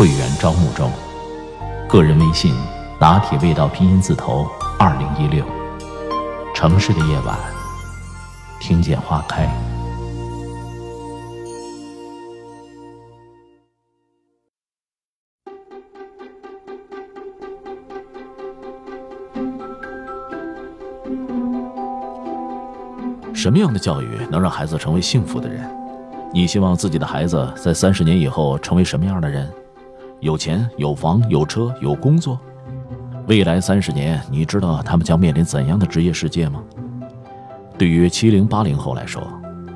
[0.00, 0.90] 会员招募中，
[1.86, 2.54] 个人微信
[2.98, 5.44] 拿铁味道拼音字头二零一六。
[6.54, 7.38] 城市的夜晚，
[8.58, 9.46] 听见花开。
[23.34, 25.70] 什么样的教育能让孩子成为幸福的人？
[26.32, 29.46] 你希望自己的孩子在三十年以后成为什么样的人？
[30.20, 32.38] 有钱、有房、有车、有工作。
[33.26, 36.62] 未来三十年，你知道他们将面临怎样的职业世界吗？
[37.78, 39.22] 对于七零八零后来说，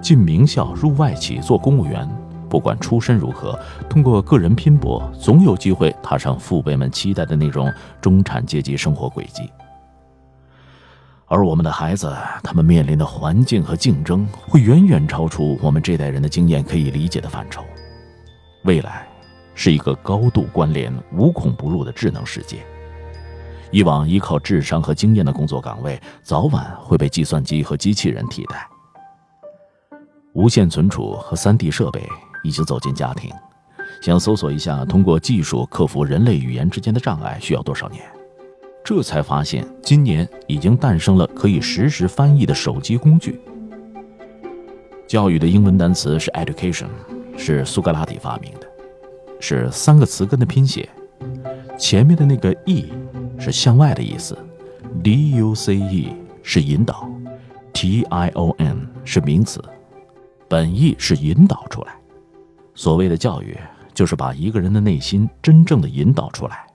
[0.02, 2.06] 进名校、入外企做公务员，
[2.50, 9.48] 不管出身如何，通过个人拼搏，总有机会踏上父辈们期待的那种中产阶级生活轨迹。
[11.26, 17.62] 而我们的孩子，他们面临的环境和竞争，会远远超出我们这代人的经验可以理解的范畴。
[18.64, 19.06] 未来。
[19.54, 22.58] 是一个高度关联、无孔不入的智能世界。
[23.70, 28.68] 以往依靠智商和经验的工作岗位，早晚会被计算机和机器人替代。
[30.32, 32.02] 无线存储和 3D 设备
[32.42, 33.30] 已经走进家庭。
[34.00, 38.04] 想搜索一下，通过技术克服人类语言之间的障碍需要多少年？
[38.84, 43.40] 这才发现，今年已经诞生了可以实时翻译的手机工具。
[45.06, 46.88] 教育的英文单词是 education，
[47.36, 48.73] 是苏格拉底发明的。
[49.46, 50.88] 是三个词根的拼写，
[51.78, 52.90] 前面的那个 e
[53.38, 54.34] 是向外的意思
[55.02, 57.06] ，d u c e 是引导
[57.74, 59.62] ，t i o n 是名词，
[60.48, 61.94] 本意是引导出来。
[62.74, 63.54] 所谓的教育，
[63.92, 66.66] 就是把一个人的内心真正的引导出来，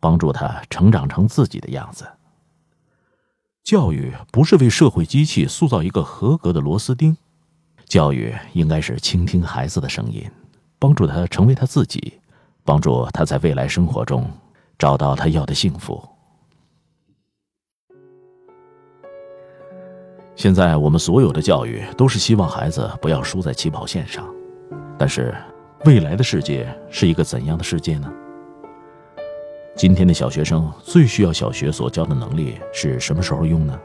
[0.00, 2.06] 帮助他成长成自己的样子。
[3.62, 7.14] 教育不是为社会机器塑造一个合格的螺丝钉，
[7.84, 10.24] 教育应该是倾听孩子的声音。
[10.84, 12.12] 帮助他成为他自己，
[12.62, 14.30] 帮助他在未来生活中
[14.78, 16.06] 找到他要的幸福。
[20.36, 24.28] 现在我们所有的教育都是希望孩子不要输在起跑线上，
[24.98, 25.34] 但是
[25.86, 28.12] 未来的世界是一个怎样的世界呢？
[29.74, 33.80] 今天的小学生最需要小学所教的能力是什么时候用呢？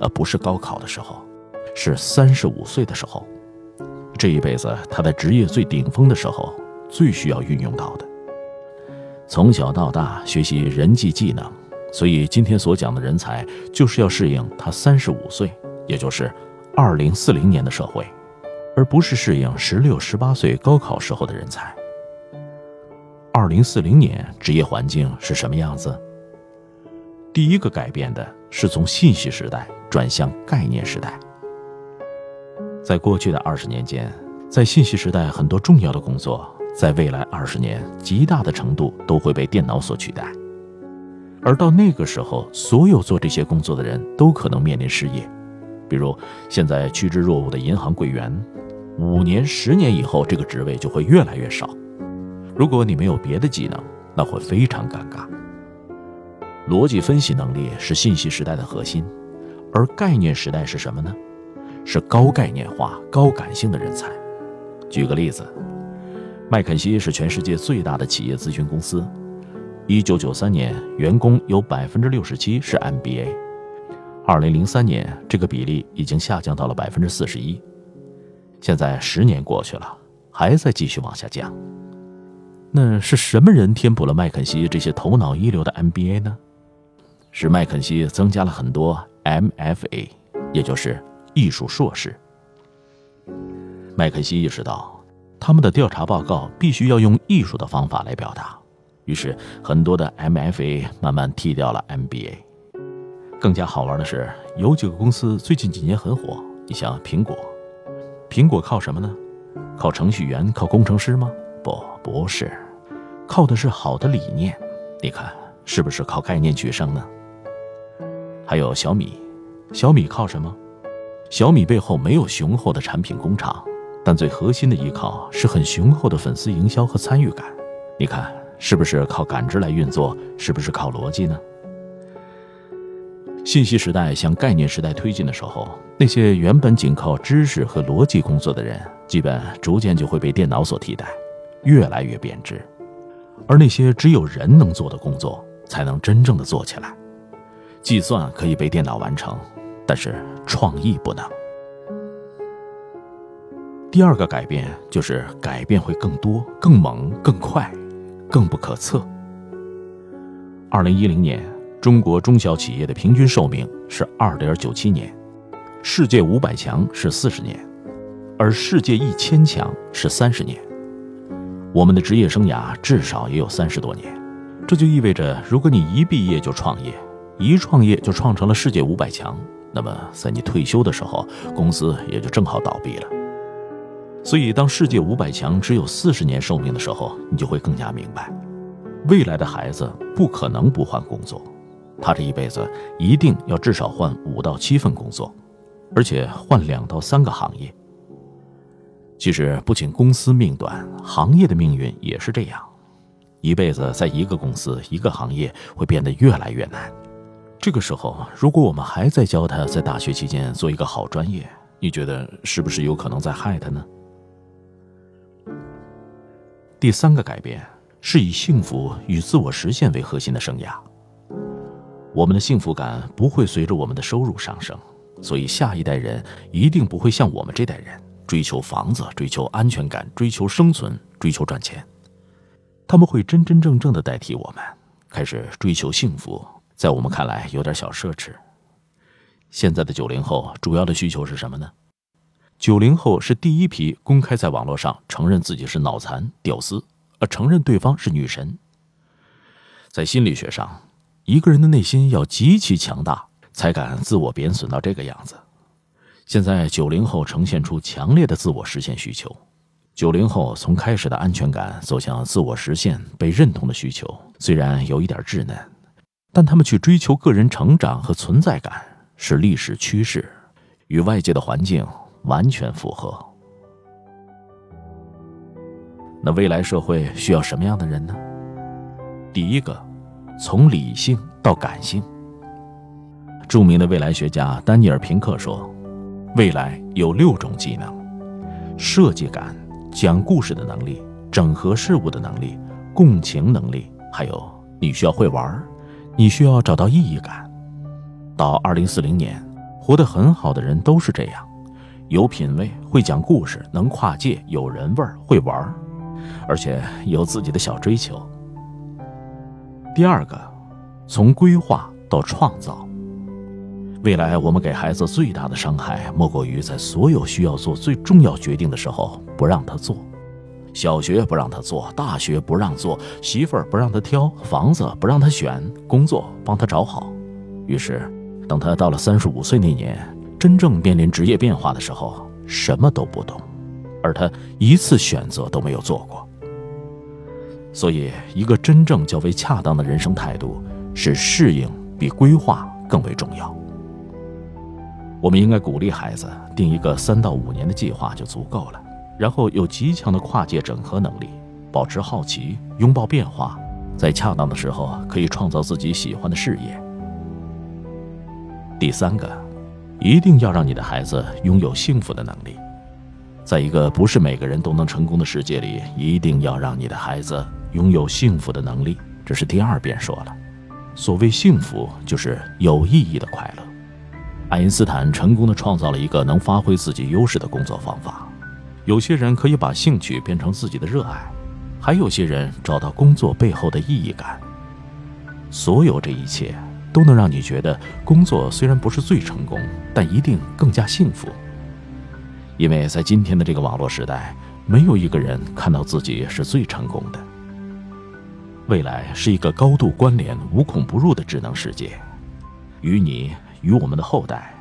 [0.00, 1.20] 而不是高考的时候，
[1.74, 3.26] 是三十五岁的时候。
[4.18, 6.52] 这一辈子，他在职业最顶峰的时候，
[6.90, 8.04] 最需要运用到的。
[9.28, 11.50] 从小到大学习人际技能，
[11.92, 15.52] 所以今天所讲的人才，就是要适应他三十五岁，
[15.86, 16.30] 也就是
[16.74, 18.04] 二零四零年的社会，
[18.74, 21.72] 而不是适应十六、十八岁高考时候的人才。
[23.32, 25.96] 二零四零年职业环境是什么样子？
[27.32, 31.12] 第一个改变的是从信息时代转向概念时代。
[32.88, 34.10] 在过去的二十年间，
[34.48, 40.32] 在信息时代，很多重要的工作，在未来二十年，极大的程度都会被电脑所取代。
[41.42, 45.30] 而到那个时候，所有做这些工作的人都可能面临失业。
[45.86, 46.16] 比如
[46.48, 48.34] 现在趋之若鹜的银行柜员，
[48.98, 51.68] 五年、十年以后，这个职位就会越来越少。
[52.56, 53.78] 如果你没有别的技能，
[54.14, 55.28] 那会非常尴尬。
[56.66, 59.04] 逻辑分析能力是信息时代的核心，
[59.74, 61.14] 而概念时代是什么呢？
[61.84, 64.10] 是高概念化、高感性的人才。
[64.90, 65.46] 举个例子，
[66.50, 69.06] 麦肯锡是全世界最大的企业咨询公司。
[69.86, 73.34] 一九九三年，员工有百分之六十七是 MBA。
[74.26, 77.60] 二零零三年，这个比例已经下降到了百分之四十一。
[78.60, 79.96] 现在十年过去了，
[80.30, 81.54] 还在继续往下降。
[82.70, 86.36] 那是什么人填补了麦肯锡这些头脑一流的 MBA 呢？
[87.30, 90.08] 是麦肯锡增加了很多 MFA，
[90.52, 91.02] 也就是。
[91.34, 92.18] 艺术硕士，
[93.96, 94.98] 麦肯锡意识到，
[95.38, 98.58] 他们的调查报告必须要用艺术的方法来表达，
[99.04, 102.38] 于是很多的 MFA 慢慢替掉了 MBA。
[103.40, 107.36] 更加好玩的是，有几个公司最近几年很火，你像苹果，
[108.28, 109.14] 苹果靠什么呢？
[109.76, 111.30] 靠程序员、靠工程师吗？
[111.62, 112.50] 不，不是，
[113.28, 114.56] 靠的是好的理念。
[115.00, 115.32] 你看，
[115.64, 117.06] 是不是靠概念取胜呢？
[118.44, 119.20] 还有小米，
[119.72, 120.52] 小米靠什么？
[121.30, 123.62] 小米背后没有雄厚的产品工厂，
[124.02, 127.44] 但最核心的依靠是很雄厚的粉丝营销和参与感。
[127.98, 130.16] 你看，是不是靠感知来运作？
[130.38, 131.38] 是不是靠逻辑呢？
[133.44, 141.06] 信息时代向概念时代推进的时候，那些原本仅靠知识和逻辑工作的人，基本逐渐就会被电脑所替代，
[141.62, 142.60] 越来越贬值。
[143.46, 146.94] 而那些只有人能做的工作，才能真正的做起来。
[147.82, 149.38] 计算可以被电脑完成，
[149.88, 150.14] 但是
[150.46, 151.24] 创意不能。
[153.90, 157.68] 第二个改变就是改变会更多、更猛、更快、
[158.30, 159.04] 更不可测。
[160.70, 161.42] 二零一零年。
[161.80, 165.14] 中国中小企业的平均寿命是二点九七年，
[165.80, 167.56] 世界五百强是四十年，
[168.36, 170.58] 而世界一千强是三十年。
[171.72, 174.12] 我们的职业生涯至少也有三十多年，
[174.66, 176.92] 这就意味着，如果你一毕业就创业，
[177.38, 179.38] 一创业就创成了世界五百强，
[179.72, 183.08] 那么在你退休的时候，公司也就正好倒闭了。
[184.24, 188.30] 所以，当世界五百强只有四十年寿命的时候，你就会更加明白，
[189.08, 191.40] 未来的孩子不可能不换工作。
[192.00, 192.68] 他这一辈子
[192.98, 195.34] 一定要至少换五到七份工作，
[195.94, 197.72] 而且换两到三个行业。
[199.18, 202.60] 其实不仅公司命短，行业的命运也是这样，
[203.40, 206.92] 一辈子在一个公司、一个行业会变得越来越难。
[207.60, 211.48] 这个时候，如果我们还在教他在大学期间做一个好专业，
[211.80, 213.84] 你觉得是不是有可能在害他呢？
[216.78, 217.66] 第三个改变
[218.00, 220.72] 是以幸福与自我实现为核心的生涯。
[222.14, 224.78] 我们的幸福感不会随着我们的收入上升，
[225.20, 231.84] 所以下一代人一定不会像我们这代人追求房子、追求安全感、追求生存、追求赚钱。
[232.86, 234.64] 他们会真真正正的代替我们，
[235.10, 236.46] 开始追求幸福。
[236.78, 238.32] 在我们看来，有点小奢侈。
[239.50, 241.68] 现在的九零后主要的需求是什么呢？
[242.56, 246.80] 九零后是第一批公开在网络上承认自己是脑残、屌丝，
[247.18, 248.56] 而承认对方是女神。
[249.90, 250.82] 在心理学上。
[251.24, 253.22] 一个人的内心要极其强大，
[253.52, 255.34] 才敢自我贬损到这个样子。
[256.24, 259.36] 现在九零后呈现出强烈的自我实现需求。
[259.94, 265.54] 九零后从开始的安全感走向自我实现、被认同的需求，虽然有一点稚嫩，
[266.38, 268.72] 但他们去追求个人成长和存在感
[269.16, 270.30] 是历史趋势，
[270.86, 271.84] 与外界的环境
[272.22, 273.18] 完全符合。
[276.22, 278.14] 那未来社会需要什么样的人呢？
[279.32, 279.76] 第一个。
[280.38, 282.00] 从理性到感性。
[283.48, 285.68] 著名的未来学家丹尼尔·平克说
[286.38, 287.92] ：“未来有六种技能：
[288.78, 289.52] 设计感、
[289.90, 291.02] 讲故事的能力、
[291.32, 292.56] 整合事物的能力、
[292.94, 294.48] 共情能力，还有
[294.78, 295.60] 你需要会玩，
[296.20, 297.48] 你需要找到意义感。
[298.36, 299.40] 到二零四零年，
[299.80, 301.46] 活得很好的人都是这样：
[302.08, 305.72] 有品位，会讲故事，能跨界，有人味儿，会玩，
[306.48, 308.20] 而且有自己的小追求。”
[309.94, 310.36] 第二个，
[311.06, 312.84] 从规划到创造。
[314.02, 319.96] 未来我们给孩子最大的伤害，莫过于在所有需要做最重要决定的时候不让他做。
[320.78, 327.10] 小学不让他做，大学不让做，媳妇儿不让他挑，房子不让他选，工作帮他找好。
[327.66, 328.08] 于是，
[328.48, 329.98] 等他到了三十五岁那年，
[330.38, 333.40] 真正面临职业变化的时候，什么都不懂，
[334.04, 336.24] 而他一次选择都没有做过。
[337.72, 340.62] 所以，一个真正较为恰当的人生态度
[340.94, 341.68] 是适应
[341.98, 343.52] 比规划更为重要。
[345.20, 348.80] 我们应该鼓励孩子定一个三到五年的计划就足够了，
[349.18, 351.28] 然后有极强的跨界整合能力，
[351.72, 353.58] 保持好奇，拥抱变化，
[353.96, 356.80] 在恰当的时候可以创造自己喜欢的事业。
[358.78, 359.28] 第三个，
[359.98, 362.56] 一定要让你的孩子拥有幸福的能力。
[363.44, 367.44] 在一个不是每个人都能成功的世界里，一定要让你的孩子。
[367.72, 368.96] 拥有幸福的能力，
[369.26, 370.34] 这是第二遍说了。
[370.94, 373.62] 所谓幸福，就是有意义的快乐。
[374.50, 378.27] 爱因斯坦成功的创造了一个能发挥自己优势的工作方法。
[378.88, 381.20] 有些人可以把兴趣变成自己的热爱，
[381.78, 384.40] 还有些人找到工作背后的意义感。
[385.50, 386.54] 所有这一切，
[386.90, 389.60] 都能让你觉得工作虽然不是最成功，
[389.92, 391.28] 但一定更加幸福。
[392.56, 397.20] 因为在今天的这个网络时代，没有一个人看到自己是最成功的。
[398.68, 401.90] 未来是一个高度关联、无孔不入的智能世界，
[402.80, 404.54] 与你与我们的后代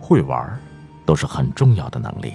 [0.00, 0.58] 会玩，
[1.04, 2.32] 都是很重要的能力。